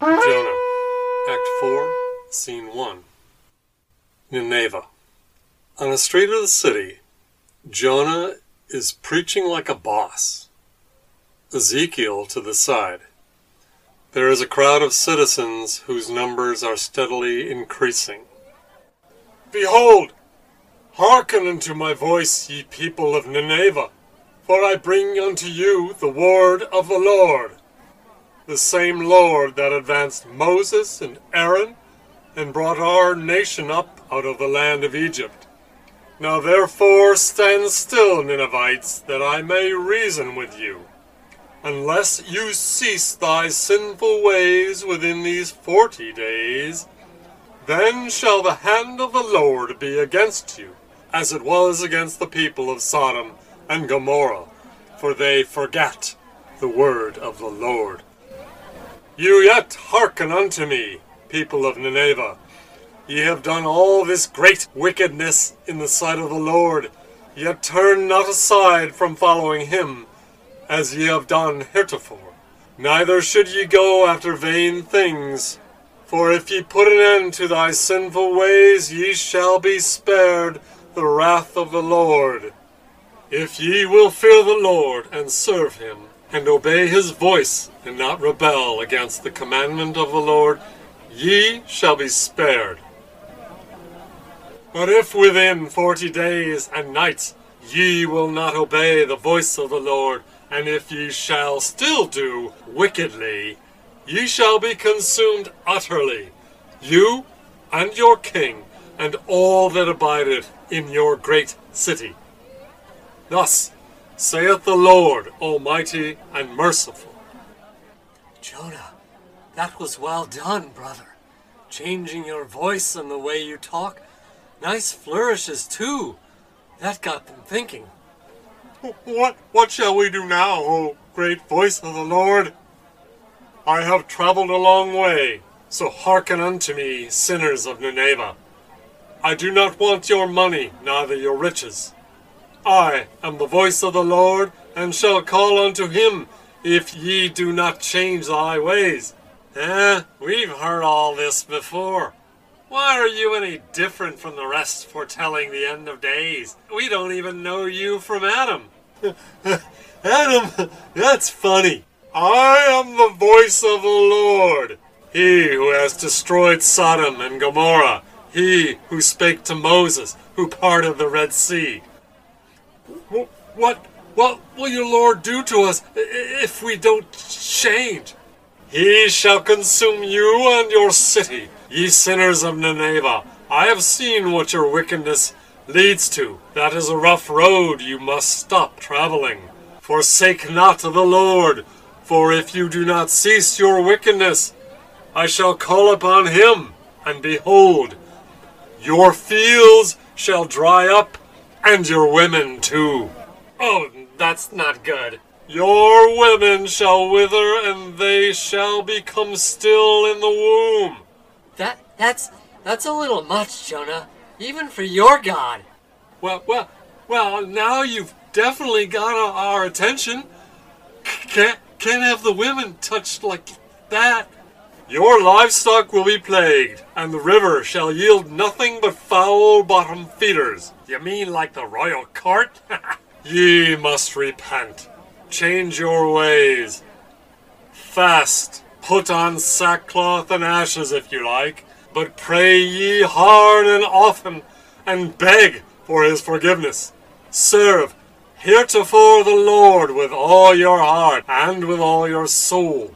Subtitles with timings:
[0.00, 0.56] Jonah,
[1.28, 1.92] Act 4,
[2.30, 2.98] Scene 1.
[4.30, 4.86] Nineveh.
[5.78, 7.00] On a street of the city,
[7.68, 8.36] Jonah
[8.70, 10.48] is preaching like a boss.
[11.52, 13.00] Ezekiel to the side.
[14.12, 18.22] There is a crowd of citizens whose numbers are steadily increasing.
[19.52, 20.14] Behold,
[20.94, 23.90] hearken unto my voice, ye people of Nineveh,
[24.44, 27.59] for I bring unto you the word of the Lord
[28.50, 31.76] the same Lord that advanced Moses and Aaron
[32.34, 35.46] and brought our nation up out of the land of Egypt.
[36.18, 40.80] Now therefore stand still, Ninevites, that I may reason with you.
[41.62, 46.88] Unless you cease thy sinful ways within these forty days,
[47.66, 50.74] then shall the hand of the Lord be against you,
[51.12, 53.30] as it was against the people of Sodom
[53.68, 54.46] and Gomorrah,
[54.98, 56.16] for they forgat
[56.58, 58.02] the word of the Lord.
[59.20, 60.96] You yet hearken unto me,
[61.28, 62.38] people of Nineveh.
[63.06, 66.90] Ye have done all this great wickedness in the sight of the Lord,
[67.36, 70.06] yet turn not aside from following him,
[70.70, 72.32] as ye have done heretofore.
[72.78, 75.58] Neither should ye go after vain things.
[76.06, 80.62] For if ye put an end to thy sinful ways, ye shall be spared
[80.94, 82.54] the wrath of the Lord.
[83.30, 88.20] If ye will fear the Lord and serve him, and obey his voice, and not
[88.20, 90.60] rebel against the commandment of the Lord,
[91.12, 92.78] ye shall be spared.
[94.72, 97.34] But if within forty days and nights
[97.68, 102.52] ye will not obey the voice of the Lord, and if ye shall still do
[102.66, 103.58] wickedly,
[104.06, 106.30] ye shall be consumed utterly,
[106.80, 107.24] you
[107.72, 108.64] and your king,
[108.98, 112.14] and all that abideth in your great city.
[113.28, 113.72] Thus
[114.20, 117.14] saith the Lord Almighty and merciful.
[118.42, 118.90] Jonah,
[119.54, 121.14] that was well done, brother.
[121.70, 124.02] Changing your voice and the way you talk.
[124.60, 126.18] Nice flourishes, too.
[126.80, 127.86] That got them thinking.
[129.06, 132.52] What, what shall we do now, O great voice of the Lord?
[133.66, 138.36] I have traveled a long way, so hearken unto me, sinners of Nineveh.
[139.24, 141.94] I do not want your money, neither your riches.
[142.64, 146.28] I am the voice of the Lord, and shall call unto him,
[146.62, 149.14] if ye do not change thy ways.
[149.56, 152.12] Eh, we've heard all this before.
[152.68, 156.56] Why are you any different from the rest foretelling the end of days?
[156.72, 158.68] We don't even know you from Adam.
[160.04, 161.84] Adam, that's funny.
[162.14, 164.78] I am the voice of the Lord,
[165.12, 171.08] he who has destroyed Sodom and Gomorrah, he who spake to Moses, who parted the
[171.08, 171.82] Red Sea.
[173.54, 173.76] What,
[174.14, 178.14] what will your Lord do to us if we don't change?
[178.68, 183.24] He shall consume you and your city, ye sinners of Nineveh.
[183.50, 185.34] I have seen what your wickedness
[185.66, 186.38] leads to.
[186.54, 189.40] That is a rough road you must stop traveling.
[189.80, 191.64] Forsake not the Lord,
[192.04, 194.52] for if you do not cease your wickedness,
[195.14, 196.74] I shall call upon him,
[197.04, 197.96] and behold,
[198.80, 201.18] your fields shall dry up,
[201.64, 203.10] and your women too.
[203.58, 205.20] Oh, that's not good.
[205.48, 210.98] Your women shall wither, and they shall become still in the womb.
[211.56, 212.30] That that's
[212.62, 214.08] that's a little much, Jonah.
[214.38, 215.62] Even for your God.
[216.20, 216.70] Well, well,
[217.08, 217.44] well.
[217.46, 220.24] Now you've definitely got our attention.
[221.04, 223.48] Can't can't have the women touched like
[223.88, 224.28] that.
[224.90, 230.72] Your livestock will be plagued, and the river shall yield nothing but foul-bottom feeders.
[230.88, 232.60] You mean like the royal cart?
[233.24, 234.88] Ye must repent,
[235.28, 236.82] change your ways,
[237.70, 241.64] fast, put on sackcloth and ashes if you like,
[241.94, 244.42] but pray ye hard and often,
[244.86, 246.92] and beg for his forgiveness.
[247.30, 247.94] Serve
[248.38, 252.92] heretofore the Lord with all your heart and with all your soul.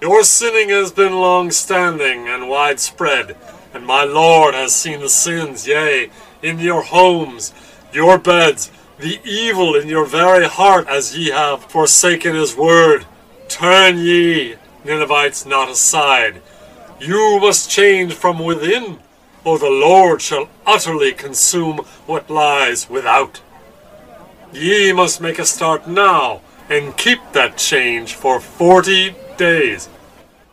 [0.00, 3.36] Your sinning has been long standing and widespread,
[3.74, 6.08] and my Lord has seen the sins, yea,
[6.40, 7.52] in your homes,
[7.92, 13.06] your beds, the evil in your very heart as ye have forsaken his word.
[13.48, 16.42] Turn ye, Ninevites, not aside.
[17.00, 19.00] You must change from within,
[19.42, 23.40] or the Lord shall utterly consume what lies without.
[24.52, 26.40] Ye must make a start now,
[26.70, 29.88] and keep that change for forty days.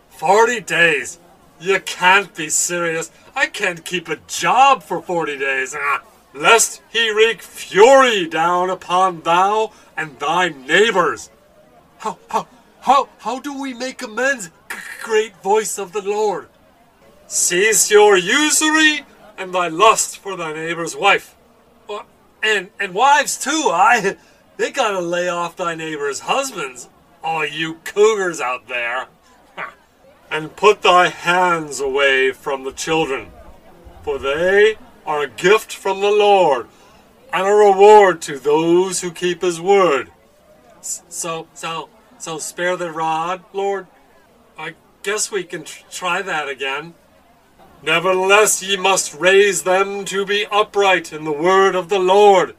[0.10, 1.20] Forty days?
[1.60, 3.12] You can't be serious.
[3.36, 5.76] I can't keep a job for forty days.
[5.78, 6.02] Ah
[6.36, 11.30] lest he wreak fury down upon thou and thy neighbors.
[12.00, 12.48] How, how,
[12.82, 14.50] how, how do we make amends?
[15.02, 16.50] Great voice of the Lord.
[17.28, 19.06] Cease your usury
[19.38, 21.36] and thy lust for thy neighbor's wife.
[22.44, 24.18] And and wives too, I
[24.58, 26.90] they gotta lay off thy neighbor's husbands.
[27.26, 29.08] All you cougars out there.
[30.30, 33.32] And put thy hands away from the children,
[34.04, 34.76] for they
[35.08, 36.68] are a gift from the Lord,
[37.34, 40.12] and a reward to those who keep his word.
[40.82, 41.90] So, so,
[42.20, 43.88] so spare the rod, Lord?
[44.56, 46.94] I guess we can tr- try that again.
[47.82, 52.56] Nevertheless, ye must raise them to be upright in the word of the Lord.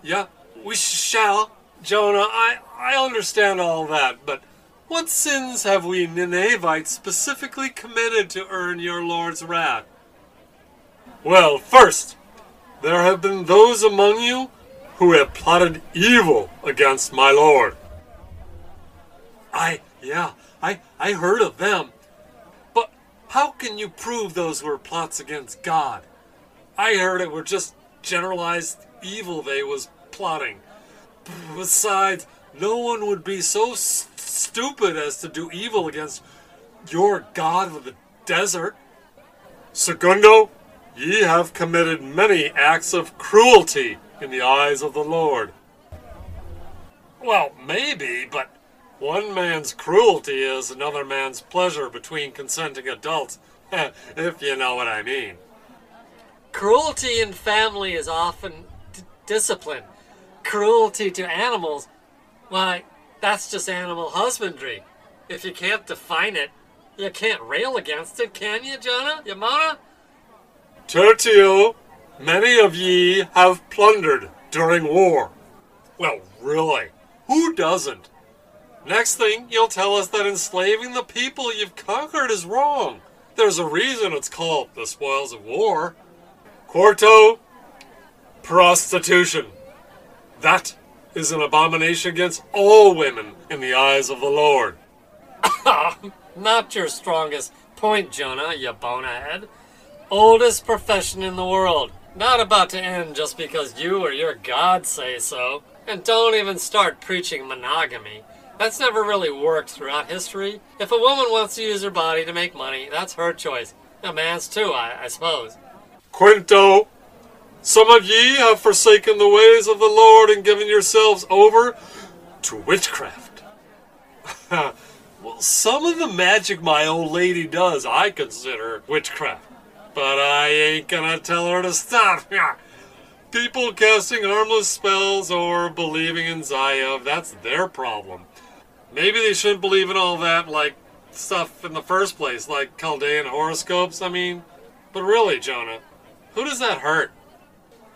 [0.00, 0.26] Yeah,
[0.64, 1.50] we shall.
[1.82, 4.42] Jonah, I, I understand all that, but
[4.86, 9.84] what sins have we Ninevites specifically committed to earn your Lord's wrath?
[11.24, 12.16] Well, first,
[12.82, 14.50] there have been those among you
[14.96, 17.76] who have plotted evil against my Lord.
[19.52, 20.32] I, yeah,
[20.62, 21.90] I, I heard of them.
[22.74, 22.92] But
[23.28, 26.04] how can you prove those were plots against God?
[26.78, 30.60] I heard it were just generalized evil they was plotting.
[31.56, 32.26] Besides,
[32.58, 36.22] no one would be so s- stupid as to do evil against
[36.88, 37.94] your God of the
[38.26, 38.76] desert.
[39.72, 40.50] Segundo,
[40.96, 45.52] ye have committed many acts of cruelty in the eyes of the Lord.
[47.22, 48.54] Well, maybe, but
[48.98, 53.38] one man's cruelty is another man's pleasure between consenting adults,
[53.72, 55.36] if you know what I mean.
[56.52, 58.52] Cruelty in family is often
[58.92, 59.84] d- discipline.
[60.44, 61.88] Cruelty to animals,
[62.48, 62.84] why,
[63.20, 64.82] that's just animal husbandry.
[65.28, 66.50] If you can't define it,
[66.98, 69.22] you can't rail against it, can you, Jonah?
[69.24, 69.78] Yamana?
[70.86, 71.74] Tertio,
[72.20, 75.30] many of ye have plundered during war.
[75.98, 76.88] Well, really,
[77.26, 78.10] who doesn't?
[78.86, 83.00] Next thing, you'll tell us that enslaving the people you've conquered is wrong.
[83.36, 85.94] There's a reason it's called the spoils of war.
[86.66, 87.38] Quarto,
[88.42, 89.46] prostitution.
[90.42, 90.76] That
[91.14, 94.76] is an abomination against all women in the eyes of the Lord.
[96.36, 99.48] Not your strongest point, Jonah, you bonehead.
[100.10, 101.92] Oldest profession in the world.
[102.16, 105.62] Not about to end just because you or your God say so.
[105.86, 108.22] And don't even start preaching monogamy.
[108.58, 110.60] That's never really worked throughout history.
[110.80, 113.74] If a woman wants to use her body to make money, that's her choice.
[114.02, 115.56] A man's too, I, I suppose.
[116.10, 116.88] Quinto,
[117.62, 121.76] some of ye have forsaken the ways of the Lord and given yourselves over
[122.42, 123.42] to witchcraft.
[125.22, 129.46] Well, some of the magic my old lady does, I consider witchcraft.
[129.94, 132.24] But I ain't gonna tell her to stop.
[133.30, 138.22] People casting harmless spells or believing in Zayav, that's their problem.
[138.92, 140.74] Maybe they shouldn't believe in all that, like,
[141.12, 144.42] stuff in the first place, like Chaldean horoscopes, I mean.
[144.92, 145.78] But really, Jonah,
[146.34, 147.12] who does that hurt?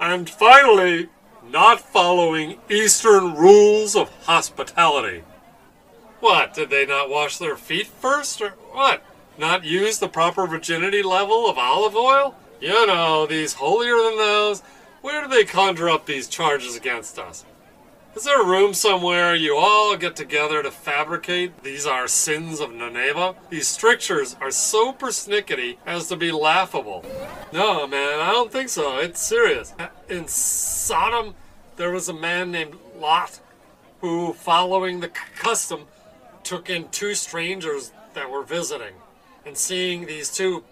[0.00, 1.08] And finally,
[1.48, 5.22] not following Eastern rules of hospitality.
[6.20, 9.02] What, did they not wash their feet first, or what?
[9.38, 12.34] Not use the proper virginity level of olive oil?
[12.60, 14.62] You know, these holier than thous.
[15.02, 17.44] Where do they conjure up these charges against us?
[18.17, 22.73] Is there a room somewhere you all get together to fabricate these are sins of
[22.73, 23.35] Nineveh?
[23.51, 27.05] These strictures are so persnickety as to be laughable.
[27.53, 28.96] No, man, I don't think so.
[28.96, 29.75] It's serious.
[30.08, 31.35] In Sodom,
[31.77, 33.39] there was a man named Lot
[34.01, 35.82] who, following the custom,
[36.43, 38.94] took in two strangers that were visiting.
[39.44, 40.65] And seeing these two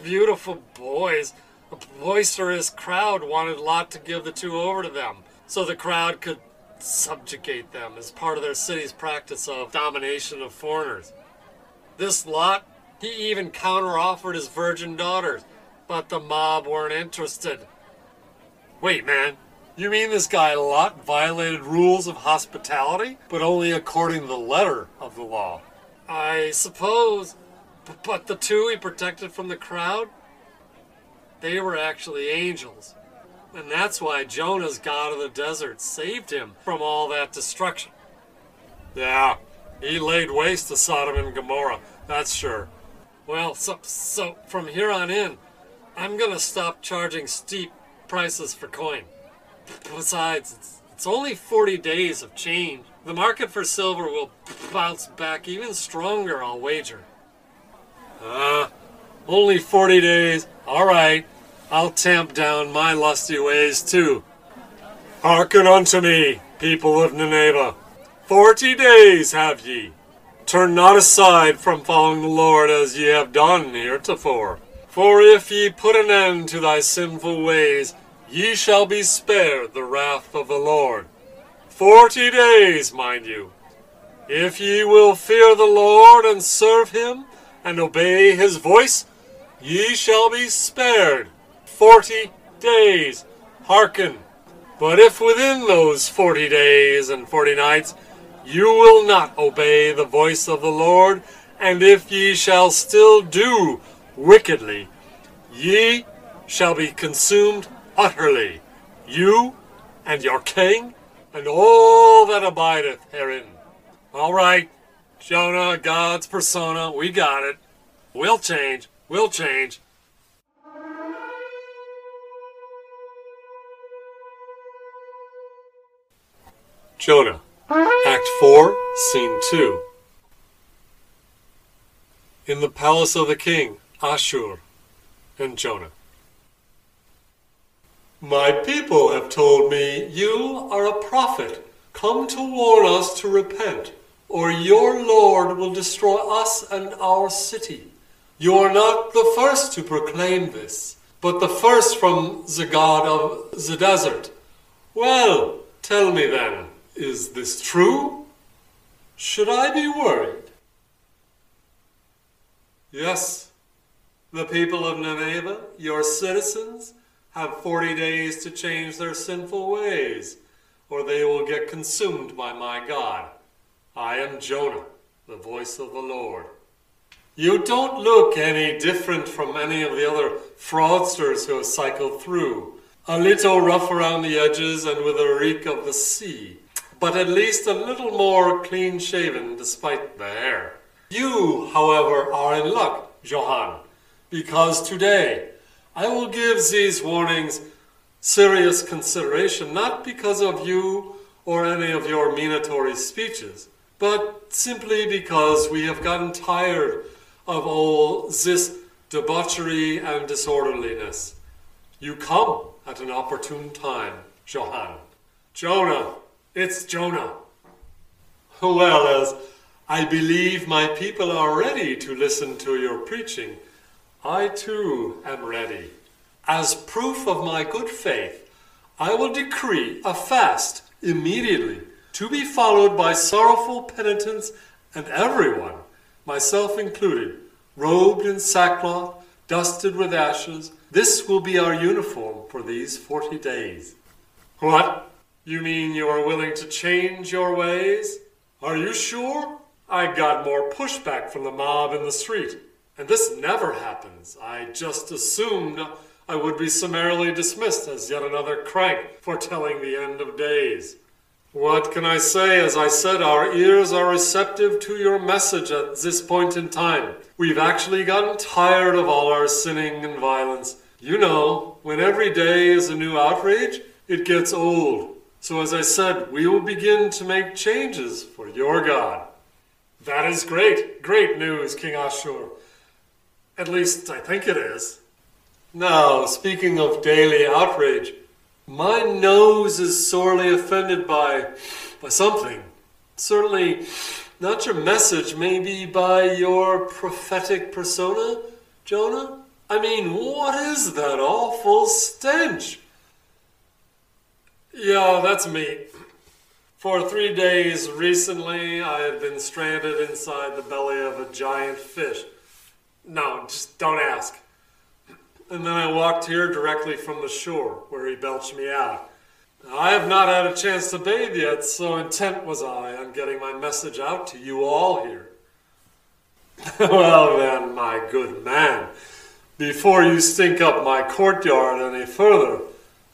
[0.00, 1.34] beautiful boys,
[1.72, 5.16] a boisterous crowd wanted Lot to give the two over to them
[5.48, 6.38] so the crowd could
[6.84, 11.12] subjugate them as part of their city's practice of domination of foreigners.
[11.96, 12.66] This Lot,
[13.00, 15.44] he even counteroffered his virgin daughters,
[15.88, 17.60] but the mob weren't interested.
[18.80, 19.36] Wait, man,
[19.76, 24.88] you mean this guy Lot violated rules of hospitality, but only according to the letter
[25.00, 25.62] of the law?
[26.08, 27.34] I suppose.
[28.02, 30.08] But the two he protected from the crowd?
[31.40, 32.94] They were actually angels.
[33.54, 37.92] And that's why Jonah's God of the desert saved him from all that destruction.
[38.94, 39.36] Yeah,
[39.80, 42.68] he laid waste to Sodom and Gomorrah, that's sure.
[43.26, 45.38] Well, so, so from here on in,
[45.96, 47.72] I'm gonna stop charging steep
[48.08, 49.04] prices for coin.
[49.94, 52.84] Besides, it's, it's only 40 days of change.
[53.04, 54.30] The market for silver will
[54.72, 57.00] bounce back even stronger, I'll wager.
[58.22, 58.70] Ah,
[59.28, 60.46] only 40 days.
[60.66, 61.26] All right,
[61.70, 64.22] I'll tamp down my lusty ways too.
[65.22, 67.74] Hearken unto me, people of Nineveh.
[68.26, 69.92] Forty days have ye.
[70.46, 74.58] Turn not aside from following the Lord as ye have done heretofore.
[74.88, 77.94] For if ye put an end to thy sinful ways,
[78.30, 81.06] ye shall be spared the wrath of the Lord.
[81.68, 83.52] Forty days, mind you.
[84.28, 87.24] If ye will fear the Lord and serve him,
[87.64, 89.06] and obey his voice,
[89.60, 91.30] ye shall be spared
[91.74, 93.24] forty days.
[93.64, 94.18] Hearken.
[94.78, 97.94] But if within those forty days and forty nights
[98.44, 101.22] you will not obey the voice of the Lord,
[101.58, 103.80] and if ye shall still do
[104.16, 104.88] wickedly,
[105.52, 106.04] ye
[106.46, 108.60] shall be consumed utterly,
[109.08, 109.56] you
[110.04, 110.94] and your king,
[111.32, 113.46] and all that abideth herein.
[114.12, 114.68] All right,
[115.18, 117.56] Jonah, God's persona, we got it.
[118.12, 118.88] We'll change.
[119.08, 119.80] We'll change.
[127.04, 128.76] Jonah, Act 4,
[129.12, 129.78] Scene 2.
[132.46, 134.60] In the palace of the king, Ashur,
[135.38, 135.90] and Jonah.
[138.22, 143.92] My people have told me you are a prophet, come to warn us to repent,
[144.30, 147.92] or your Lord will destroy us and our city.
[148.38, 153.66] You are not the first to proclaim this, but the first from the God of
[153.66, 154.30] the desert.
[154.94, 158.26] Well, tell me then, is this true?
[159.16, 160.44] Should I be worried?
[162.90, 163.50] Yes,
[164.32, 166.94] the people of Nineveh, your citizens,
[167.32, 170.36] have 40 days to change their sinful ways,
[170.88, 173.30] or they will get consumed by my God.
[173.96, 174.84] I am Jonah,
[175.26, 176.46] the voice of the Lord.
[177.36, 182.74] You don't look any different from any of the other fraudsters who have cycled through.
[183.08, 186.58] A little rough around the edges and with a reek of the sea,
[187.04, 190.72] but at least a little more clean shaven despite the hair.
[191.10, 193.80] You, however, are in luck, Johann,
[194.30, 195.50] because today
[195.94, 197.60] I will give these warnings
[198.22, 203.68] serious consideration, not because of you or any of your minatory speeches,
[203.98, 207.04] but simply because we have gotten tired
[207.46, 208.78] of all this
[209.10, 211.34] debauchery and disorderliness.
[212.00, 214.14] You come at an opportune time,
[214.46, 214.96] Johann.
[215.52, 216.14] Jonah,
[216.54, 217.32] it's Jonah.
[218.62, 219.34] Well, as
[219.88, 223.56] I believe my people are ready to listen to your preaching,
[224.24, 225.90] I too am ready.
[226.46, 228.48] As proof of my good faith,
[228.98, 231.80] I will decree a fast immediately,
[232.12, 234.52] to be followed by sorrowful penitence,
[234.94, 235.74] and everyone,
[236.24, 237.38] myself included,
[237.76, 240.70] robed in sackcloth, dusted with ashes.
[240.92, 243.96] This will be our uniform for these forty days.
[244.60, 245.10] What?
[245.46, 248.18] You mean you are willing to change your ways?
[248.62, 249.58] Are you sure?
[249.90, 252.56] I got more pushback from the mob in the street.
[252.96, 254.38] And this never happens.
[254.40, 255.78] I just assumed
[256.26, 260.96] I would be summarily dismissed as yet another crank foretelling the end of days.
[261.52, 262.64] What can I say?
[262.64, 267.16] As I said, our ears are receptive to your message at this point in time.
[267.36, 270.76] We've actually gotten tired of all our sinning and violence.
[271.00, 275.13] You know, when every day is a new outrage, it gets old.
[275.44, 279.28] So, as I said, we will begin to make changes for your God.
[280.06, 282.48] That is great, great news, King Ashur.
[283.58, 285.00] At least, I think it is.
[285.74, 288.14] Now, speaking of daily outrage,
[288.66, 291.50] my nose is sorely offended by,
[292.00, 292.62] by something.
[293.16, 293.84] Certainly
[294.40, 298.40] not your message, maybe by your prophetic persona,
[298.86, 299.42] Jonah?
[299.68, 302.78] I mean, what is that awful stench?
[304.74, 305.86] Yeah, that's me.
[306.78, 312.24] For three days recently, I had been stranded inside the belly of a giant fish.
[313.06, 314.36] No, just don't ask.
[315.48, 319.10] And then I walked here directly from the shore, where he belched me out.
[319.72, 323.38] I have not had a chance to bathe yet, so intent was I on getting
[323.38, 325.30] my message out to you all here.
[326.80, 328.88] well, then, my good man,
[329.56, 332.60] before you stink up my courtyard any further,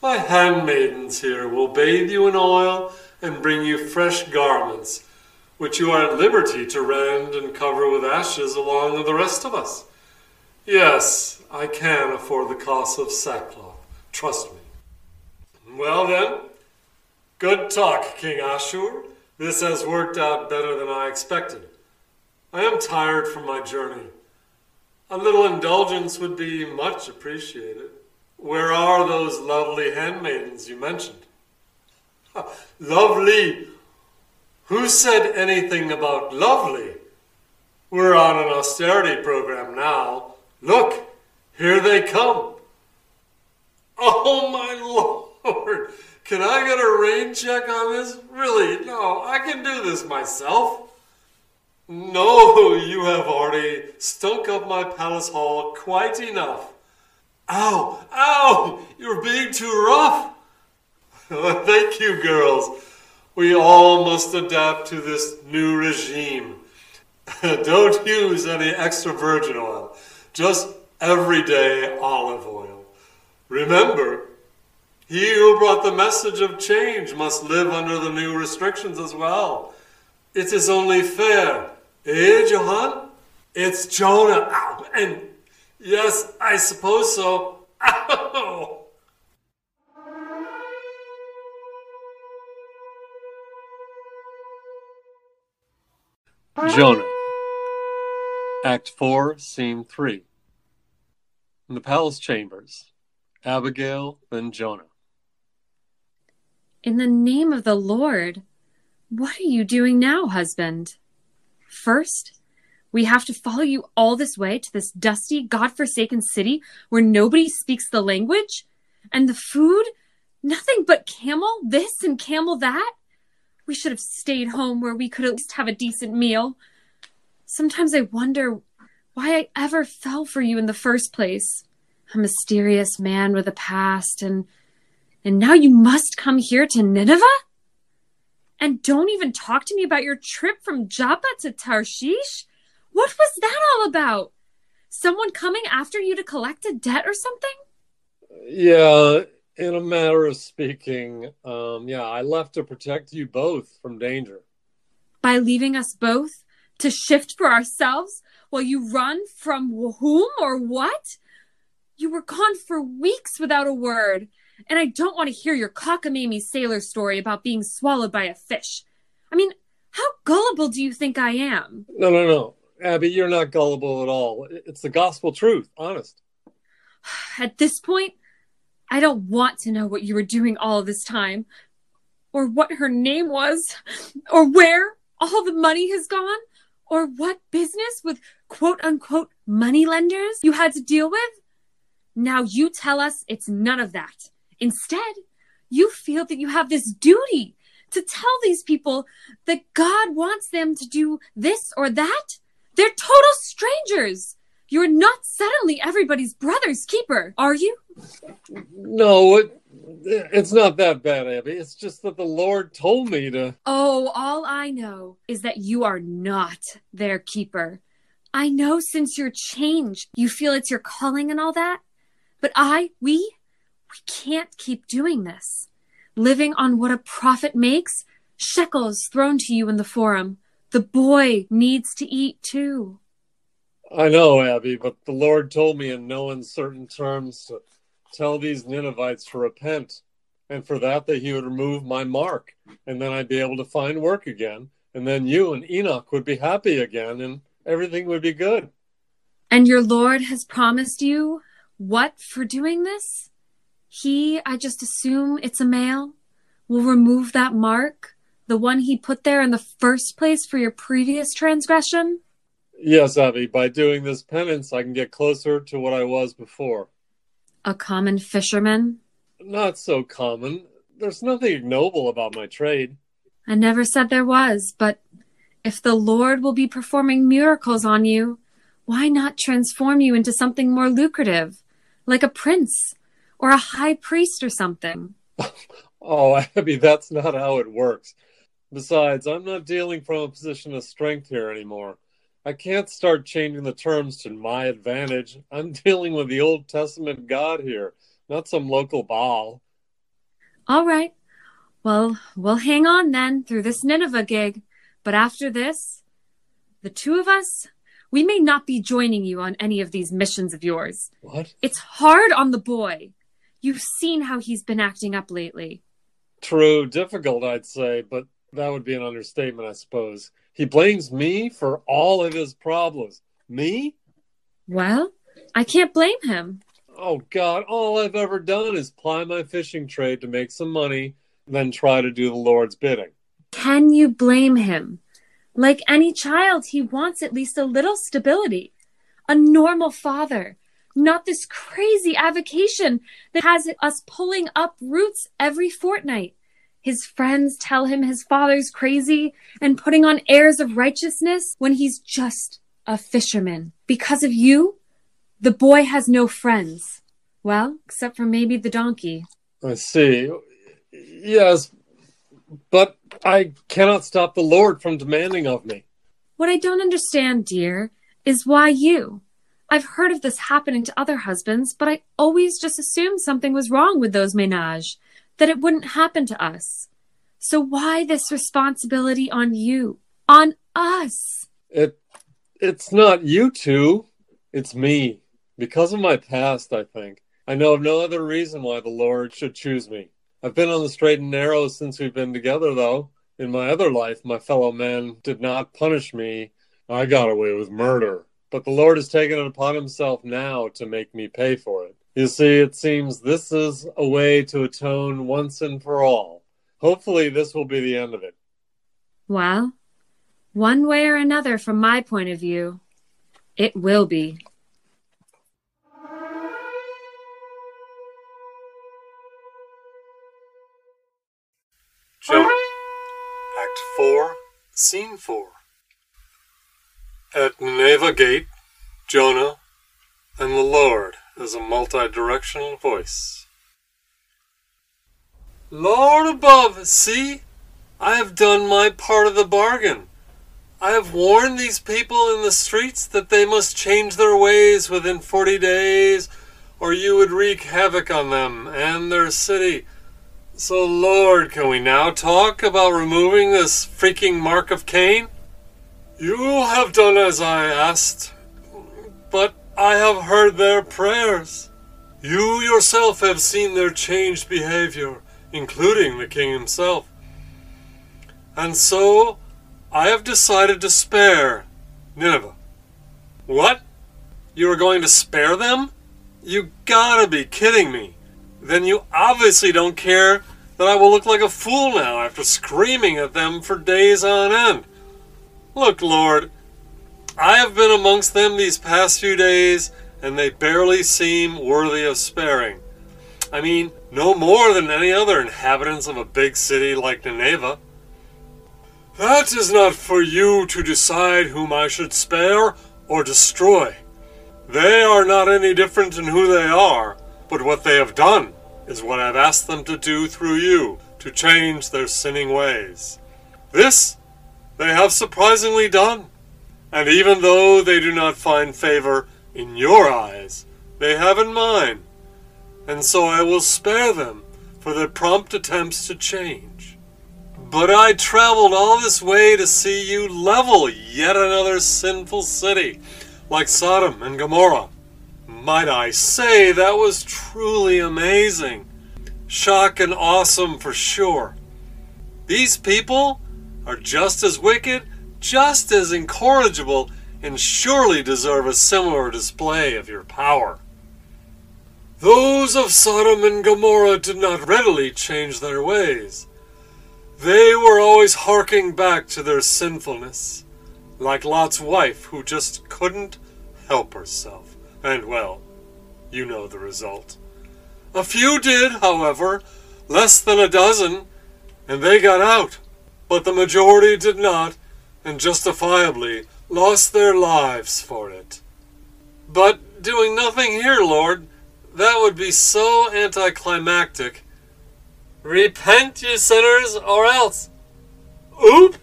[0.01, 2.91] my handmaidens here will bathe you in oil
[3.21, 5.07] and bring you fresh garments,
[5.57, 9.45] which you are at liberty to rend and cover with ashes along with the rest
[9.45, 9.85] of us.
[10.65, 13.75] Yes, I can afford the cost of sackcloth.
[14.11, 15.77] Trust me.
[15.77, 16.39] Well then,
[17.37, 19.03] good talk, King Ashur.
[19.37, 21.69] This has worked out better than I expected.
[22.51, 24.07] I am tired from my journey.
[25.09, 27.90] A little indulgence would be much appreciated.
[28.41, 31.19] Where are those lovely handmaidens you mentioned?
[32.79, 33.67] lovely?
[34.65, 36.95] Who said anything about lovely?
[37.91, 40.33] We're on an austerity program now.
[40.59, 41.07] Look,
[41.55, 42.55] here they come.
[43.99, 44.73] Oh my
[45.43, 45.91] lord!
[46.23, 48.17] Can I get a rain check on this?
[48.31, 48.83] Really?
[48.85, 50.89] No, I can do this myself.
[51.87, 56.71] No, you have already stunk up my palace hall quite enough.
[57.51, 57.99] Ow!
[58.13, 58.79] Ow!
[58.97, 60.33] You're being too rough!
[61.65, 62.81] Thank you, girls.
[63.35, 66.55] We all must adapt to this new regime.
[67.41, 69.95] Don't use any extra virgin oil,
[70.33, 70.69] just
[71.01, 72.85] everyday olive oil.
[73.49, 74.27] Remember,
[75.07, 79.73] he who brought the message of change must live under the new restrictions as well.
[80.33, 81.69] It is only fair.
[82.05, 83.09] Eh, Johann?
[83.53, 84.47] It's Jonah.
[84.49, 84.85] Ow.
[84.95, 85.21] And
[85.81, 87.65] yes, I suppose so.
[87.81, 88.77] Ow.
[96.75, 97.03] Jonah.
[98.63, 100.23] Act 4, Scene 3.
[101.69, 102.91] In the palace chambers,
[103.43, 104.83] Abigail and Jonah.
[106.83, 108.43] In the name of the Lord,
[109.09, 110.97] what are you doing now, husband?
[111.67, 112.40] First,
[112.91, 117.47] we have to follow you all this way to this dusty, God-forsaken city where nobody
[117.49, 118.65] speaks the language?
[119.11, 119.85] And the food?
[120.43, 122.93] Nothing but camel this and camel that?
[123.65, 126.57] We should have stayed home where we could at least have a decent meal.
[127.45, 128.59] Sometimes I wonder
[129.13, 131.63] why I ever fell for you in the first place.
[132.13, 134.45] A mysterious man with a past, and
[135.23, 137.23] and now you must come here to Nineveh?
[138.59, 142.45] And don't even talk to me about your trip from Joppa to Tarshish?
[142.91, 144.33] What was that all about?
[144.89, 147.49] Someone coming after you to collect a debt or something?
[148.45, 149.21] Yeah,
[149.57, 154.41] in a matter of speaking, um, yeah, I left to protect you both from danger.
[155.21, 156.43] By leaving us both
[156.79, 159.69] to shift for ourselves while you run from
[159.99, 161.17] whom or what?
[161.95, 164.27] You were gone for weeks without a word,
[164.67, 168.35] and I don't want to hear your cockamamie sailor story about being swallowed by a
[168.35, 168.83] fish.
[169.31, 169.51] I mean,
[169.91, 171.85] how gullible do you think I am?
[171.89, 172.55] No, no, no.
[172.81, 174.47] Abby, you're not gullible at all.
[174.49, 176.21] It's the gospel truth, honest.
[177.39, 178.13] At this point,
[178.89, 181.45] I don't want to know what you were doing all this time,
[182.33, 183.75] or what her name was,
[184.31, 186.39] or where all the money has gone,
[186.89, 191.31] or what business with quote unquote money lenders you had to deal with.
[192.15, 194.29] Now you tell us it's none of that.
[194.59, 195.13] Instead,
[195.69, 197.55] you feel that you have this duty
[197.91, 199.05] to tell these people
[199.45, 202.39] that God wants them to do this or that.
[202.75, 204.37] They're total strangers.
[204.69, 207.75] You're not suddenly everybody's brother's keeper, are you?
[208.73, 209.61] No, it,
[210.03, 211.51] it's not that bad, Abby.
[211.51, 213.55] It's just that the Lord told me to.
[213.65, 217.81] Oh, all I know is that you are not their keeper.
[218.33, 221.81] I know since your change, you feel it's your calling and all that.
[222.39, 225.67] But I, we, we can't keep doing this.
[226.15, 228.05] Living on what a prophet makes,
[228.37, 230.37] shekels thrown to you in the forum.
[230.71, 232.99] The boy needs to eat too.
[233.95, 237.61] I know, Abby, but the Lord told me in no uncertain terms to
[238.13, 240.01] tell these Ninevites to repent,
[240.49, 242.55] and for that that he would remove my mark,
[242.87, 246.23] and then I'd be able to find work again, and then you and Enoch would
[246.23, 248.69] be happy again, and everything would be good.
[249.49, 251.41] And your Lord has promised you
[251.77, 253.29] what for doing this?
[253.89, 256.13] He, I just assume it's a male,
[256.69, 258.10] will remove that mark,
[258.51, 262.19] the one he put there in the first place for your previous transgression?
[262.77, 266.89] Yes, Abby, by doing this penance, I can get closer to what I was before.
[267.63, 268.99] A common fisherman?
[269.39, 270.65] Not so common.
[270.99, 272.97] There's nothing ignoble about my trade.
[273.47, 274.99] I never said there was, but
[275.63, 278.39] if the Lord will be performing miracles on you,
[278.83, 281.63] why not transform you into something more lucrative,
[282.05, 282.95] like a prince
[283.39, 285.15] or a high priest or something?
[286.01, 288.13] oh, Abby, that's not how it works.
[288.73, 291.97] Besides, I'm not dealing from a position of strength here anymore.
[292.45, 295.39] I can't start changing the terms to my advantage.
[295.51, 297.93] I'm dealing with the Old Testament God here,
[298.29, 299.61] not some local Baal.
[300.67, 301.13] All right.
[301.83, 304.61] Well, we'll hang on then through this Nineveh gig.
[305.03, 306.03] But after this,
[306.81, 307.67] the two of us,
[308.11, 311.09] we may not be joining you on any of these missions of yours.
[311.21, 311.53] What?
[311.61, 313.11] It's hard on the boy.
[313.61, 315.83] You've seen how he's been acting up lately.
[316.41, 320.31] True, difficult, I'd say, but that would be an understatement, I suppose.
[320.53, 323.21] He blames me for all of his problems.
[323.47, 323.95] Me?
[324.67, 325.11] Well,
[325.55, 326.61] I can't blame him.
[326.97, 331.15] Oh, God, all I've ever done is ply my fishing trade to make some money,
[331.47, 333.11] then try to do the Lord's bidding.
[333.51, 334.99] Can you blame him?
[335.55, 338.73] Like any child, he wants at least a little stability.
[339.27, 340.57] A normal father,
[340.95, 343.01] not this crazy avocation
[343.33, 346.35] that has us pulling up roots every fortnight.
[346.81, 351.99] His friends tell him his father's crazy and putting on airs of righteousness when he's
[351.99, 353.71] just a fisherman.
[353.85, 354.79] Because of you,
[355.39, 357.01] the boy has no friends.
[357.43, 359.25] Well, except for maybe the donkey.
[359.63, 360.31] I see.
[360.91, 361.71] Yes,
[362.69, 365.85] but I cannot stop the Lord from demanding of me.
[366.37, 367.91] What I don't understand, dear,
[368.25, 369.21] is why you?
[369.69, 373.69] I've heard of this happening to other husbands, but I always just assumed something was
[373.69, 374.97] wrong with those ménages,
[375.41, 376.87] that it wouldn't happen to us.
[377.39, 379.97] So why this responsibility on you?
[380.29, 381.47] On us?
[381.67, 381.97] It
[382.59, 384.05] it's not you two,
[384.53, 385.21] it's me.
[385.57, 387.23] Because of my past, I think.
[387.47, 390.11] I know of no other reason why the Lord should choose me.
[390.43, 393.09] I've been on the straight and narrow since we've been together, though.
[393.39, 396.51] In my other life, my fellow men did not punish me.
[396.87, 398.27] I got away with murder.
[398.51, 401.95] But the Lord has taken it upon himself now to make me pay for it.
[402.13, 406.43] You see, it seems this is a way to atone once and for all.
[406.79, 408.35] Hopefully, this will be the end of it.
[409.29, 409.71] Well,
[410.51, 412.81] one way or another, from my point of view,
[413.55, 414.39] it will be.
[422.21, 422.49] Jonah,
[423.63, 424.35] Act 4,
[424.73, 425.47] Scene 4.
[427.33, 428.47] At Nineveh Gate,
[429.07, 429.55] Jonah
[430.37, 433.47] and the Lord is a multi directional voice.
[435.69, 437.41] Lord above, see,
[437.99, 440.07] I have done my part of the bargain.
[440.81, 445.19] I have warned these people in the streets that they must change their ways within
[445.19, 446.27] 40 days,
[446.79, 449.85] or you would wreak havoc on them and their city.
[450.55, 455.27] So, Lord, can we now talk about removing this freaking mark of Cain?
[456.19, 458.33] You have done as I asked,
[459.31, 461.71] but I have heard their prayers.
[462.21, 467.09] You yourself have seen their changed behavior, including the king himself.
[468.55, 469.39] And so,
[469.91, 471.65] I have decided to spare
[472.15, 472.53] Nineveh.
[473.47, 473.81] What?
[474.53, 475.89] You are going to spare them?
[476.43, 478.13] You gotta be kidding me.
[478.61, 480.43] Then you obviously don't care
[480.77, 484.51] that I will look like a fool now after screaming at them for days on
[484.51, 484.83] end.
[485.73, 486.51] Look, Lord,
[487.41, 492.17] I have been amongst them these past few days, and they barely seem worthy of
[492.17, 492.81] sparing.
[493.51, 497.79] I mean, no more than any other inhabitants of a big city like Nineveh.
[499.17, 502.75] That is not for you to decide whom I should spare
[503.07, 503.95] or destroy.
[504.69, 507.17] They are not any different in who they are,
[507.49, 508.53] but what they have done
[508.85, 513.17] is what I've asked them to do through you to change their sinning ways.
[513.71, 514.17] This
[514.77, 516.27] they have surprisingly done.
[516.91, 520.65] And even though they do not find favor in your eyes,
[520.99, 522.03] they have in mine.
[522.87, 524.43] And so I will spare them
[524.79, 526.97] for their prompt attempts to change.
[527.69, 532.99] But I traveled all this way to see you level yet another sinful city,
[533.49, 534.89] like Sodom and Gomorrah.
[535.47, 538.87] Might I say that was truly amazing.
[539.47, 541.55] Shock and awesome for sure.
[542.47, 543.39] These people
[543.85, 545.03] are just as wicked,
[545.41, 547.09] just as incorrigible,
[547.43, 550.79] and surely deserve a similar display of your power.
[552.19, 556.47] Those of Sodom and Gomorrah did not readily change their ways.
[557.39, 560.63] They were always harking back to their sinfulness,
[561.17, 563.39] like Lot's wife who just couldn't
[563.87, 564.77] help herself.
[565.03, 565.61] And well,
[566.31, 567.37] you know the result.
[568.13, 569.63] A few did, however,
[570.07, 571.25] less than a dozen,
[571.87, 572.77] and they got out.
[573.27, 574.77] But the majority did not,
[575.23, 578.61] and justifiably lost their lives for it.
[579.47, 581.47] But doing nothing here, Lord,
[581.93, 584.43] that would be so anticlimactic
[585.43, 587.69] Repent, you sinners, or else.
[588.63, 588.97] Oop!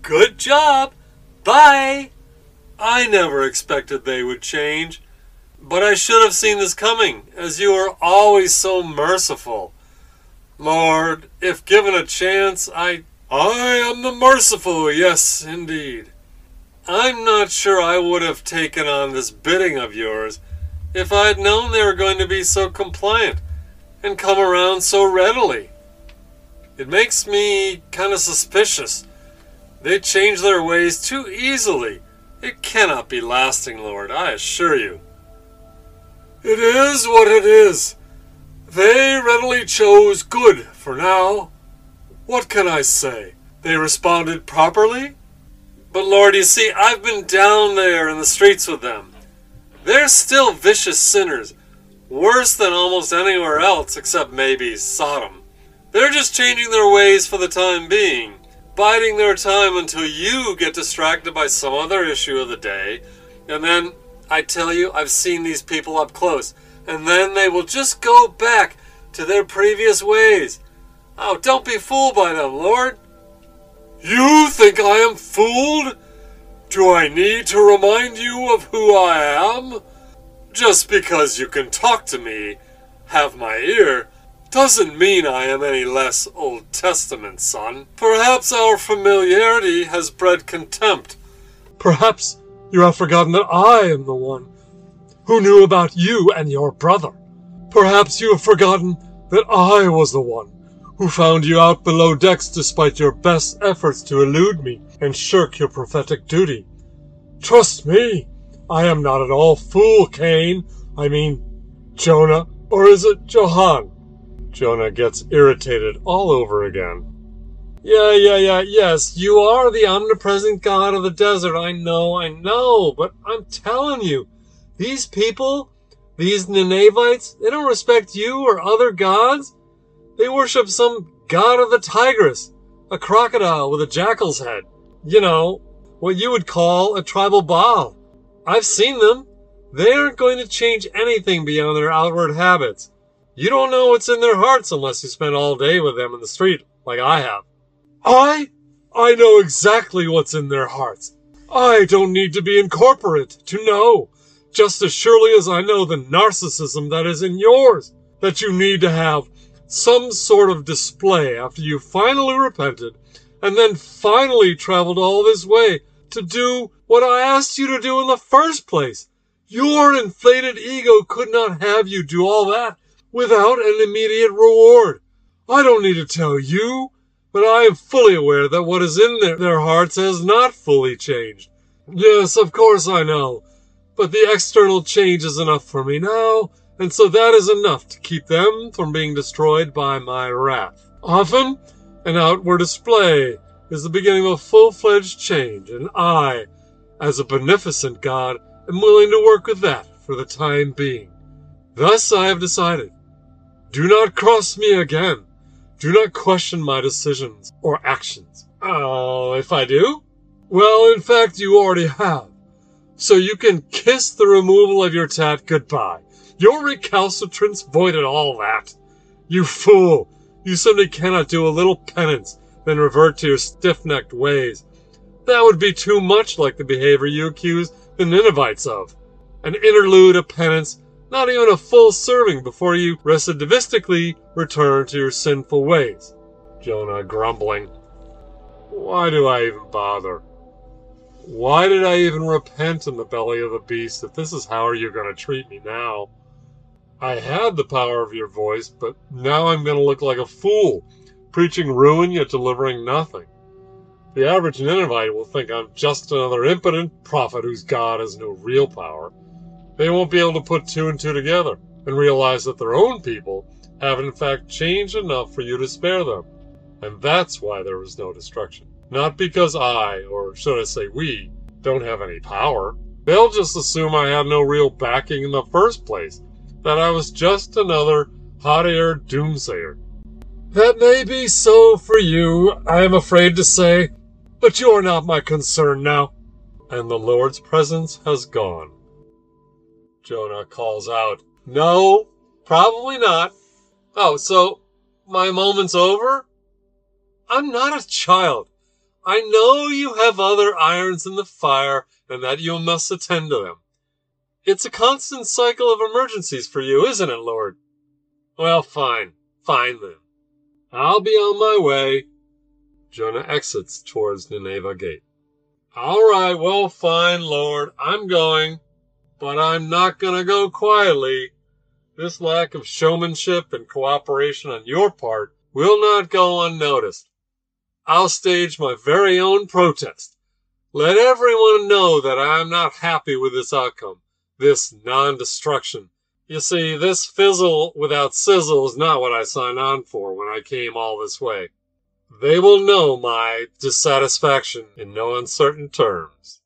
[0.00, 0.94] Good job!
[1.44, 2.10] Bye!
[2.78, 5.02] I never expected they would change,
[5.60, 9.74] but I should have seen this coming, as you are always so merciful.
[10.58, 13.04] Lord, if given a chance, I.
[13.30, 16.10] I am the merciful, yes, indeed.
[16.88, 20.40] I'm not sure I would have taken on this bidding of yours
[20.94, 23.40] if I had known they were going to be so compliant
[24.02, 25.70] and come around so readily.
[26.76, 29.06] It makes me kind of suspicious.
[29.80, 32.00] They change their ways too easily.
[32.42, 35.00] It cannot be lasting, Lord, I assure you.
[36.42, 37.94] It is what it is.
[38.68, 41.52] They readily chose good for now.
[42.30, 43.34] What can I say?
[43.62, 45.16] They responded properly?
[45.92, 49.12] But Lord, you see, I've been down there in the streets with them.
[49.82, 51.54] They're still vicious sinners,
[52.08, 55.42] worse than almost anywhere else except maybe Sodom.
[55.90, 58.34] They're just changing their ways for the time being,
[58.76, 63.00] biding their time until you get distracted by some other issue of the day,
[63.48, 63.90] and then,
[64.30, 66.54] I tell you, I've seen these people up close,
[66.86, 68.76] and then they will just go back
[69.14, 70.59] to their previous ways.
[71.22, 72.98] Oh, don't be fooled by them, Lord.
[74.00, 75.98] You think I am fooled?
[76.70, 79.80] Do I need to remind you of who I am?
[80.54, 82.56] Just because you can talk to me,
[83.08, 84.08] have my ear,
[84.50, 87.86] doesn't mean I am any less Old Testament, son.
[87.96, 91.18] Perhaps our familiarity has bred contempt.
[91.78, 92.38] Perhaps
[92.72, 94.48] you have forgotten that I am the one
[95.26, 97.12] who knew about you and your brother.
[97.70, 98.96] Perhaps you have forgotten
[99.28, 100.50] that I was the one
[101.00, 105.58] who found you out below decks despite your best efforts to elude me and shirk
[105.58, 106.66] your prophetic duty.
[107.40, 108.28] Trust me,
[108.68, 110.62] I am not at all fool, Cain.
[110.98, 111.42] I mean,
[111.94, 113.90] Jonah, or is it Johann?
[114.50, 117.06] Jonah gets irritated all over again.
[117.82, 121.56] Yeah, yeah, yeah, yes, you are the omnipresent God of the desert.
[121.56, 124.28] I know, I know, but I'm telling you,
[124.76, 125.72] these people,
[126.18, 129.54] these Ninevites, they don't respect you or other gods.
[130.20, 132.52] They worship some god of the Tigris,
[132.90, 134.64] a crocodile with a jackal's head.
[135.02, 135.62] You know,
[136.00, 137.96] what you would call a tribal Baal.
[138.46, 139.26] I've seen them.
[139.72, 142.90] They aren't going to change anything beyond their outward habits.
[143.34, 146.20] You don't know what's in their hearts unless you spend all day with them in
[146.20, 147.44] the street, like I have.
[148.04, 148.50] I?
[148.94, 151.16] I know exactly what's in their hearts.
[151.50, 154.10] I don't need to be incorporate to know,
[154.52, 158.82] just as surely as I know the narcissism that is in yours, that you need
[158.82, 159.24] to have
[159.70, 162.92] some sort of display after you finally repented
[163.40, 165.78] and then finally traveled all this way
[166.10, 169.06] to do what I asked you to do in the first place.
[169.46, 172.78] Your inflated ego could not have you do all that
[173.12, 175.02] without an immediate reward.
[175.48, 176.90] I don't need to tell you,
[177.32, 180.96] but I am fully aware that what is in their, their hearts has not fully
[180.96, 181.48] changed.
[181.88, 183.44] Yes, of course I know,
[183.96, 186.50] but the external change is enough for me now,
[186.80, 190.90] and so that is enough to keep them from being destroyed by my wrath.
[191.02, 191.58] Often,
[192.06, 193.36] an outward display
[193.70, 196.46] is the beginning of a full-fledged change, and I,
[197.00, 198.38] as a beneficent God,
[198.68, 201.10] am willing to work with that for the time being.
[201.74, 202.92] Thus I have decided.
[203.72, 205.24] Do not cross me again.
[205.78, 208.48] Do not question my decisions or actions.
[208.62, 210.02] Oh, if I do?
[210.48, 212.28] Well, in fact, you already have.
[212.96, 216.00] So you can kiss the removal of your tat goodbye.
[216.40, 218.74] Your recalcitrance voided all that.
[219.28, 220.08] You fool!
[220.42, 224.64] You simply cannot do a little penance, then revert to your stiff-necked ways.
[225.26, 228.96] That would be too much like the behavior you accuse the Ninevites of.
[229.44, 230.78] An interlude of penance,
[231.10, 236.14] not even a full serving before you recidivistically return to your sinful ways.
[236.62, 237.66] Jonah grumbling.
[238.70, 240.22] Why do I even bother?
[241.26, 244.66] Why did I even repent in the belly of the beast if this is how
[244.66, 246.08] are you're going to treat me now?
[247.02, 250.26] I had the power of your voice, but now I'm going to look like a
[250.26, 250.86] fool,
[251.32, 253.24] preaching ruin yet delivering nothing.
[254.14, 258.66] The average Ninevite will think I'm just another impotent prophet whose God has no real
[258.66, 259.12] power.
[259.76, 263.00] They won't be able to put two and two together and realize that their own
[263.00, 263.46] people
[263.80, 266.24] have in fact changed enough for you to spare them.
[266.82, 268.66] And that's why there was no destruction.
[268.90, 271.30] Not because I, or should I say we,
[271.62, 272.76] don't have any power.
[273.04, 276.20] They'll just assume I had no real backing in the first place
[276.62, 279.78] that I was just another hot air doomsayer.
[280.50, 283.90] That may be so for you, I am afraid to say,
[284.40, 286.12] but you are not my concern now.
[286.70, 288.70] And the Lord's presence has gone.
[290.02, 292.08] Jonah calls out, No,
[292.44, 293.32] probably not.
[293.94, 294.60] Oh, so
[295.06, 296.26] my moment's over?
[297.28, 298.48] I'm not a child.
[299.04, 303.42] I know you have other irons in the fire and that you must attend to
[303.42, 303.56] them.
[304.42, 307.58] It's a constant cycle of emergencies for you, isn't it, Lord?
[308.38, 309.12] Well, fine.
[309.44, 309.96] Fine then.
[310.72, 312.06] I'll be on my way.
[312.90, 315.02] Jonah exits towards Nineveh Gate.
[315.76, 317.72] All right, well, fine, Lord.
[317.78, 318.60] I'm going.
[319.18, 321.32] But I'm not going to go quietly.
[321.98, 327.10] This lack of showmanship and cooperation on your part will not go unnoticed.
[327.86, 330.16] I'll stage my very own protest.
[330.72, 334.00] Let everyone know that I am not happy with this outcome
[334.40, 335.90] this non-destruction.
[336.26, 340.40] You see, this fizzle without sizzle is not what I signed on for when I
[340.44, 341.50] came all this way.
[342.20, 346.40] they will know my dissatisfaction in no uncertain terms.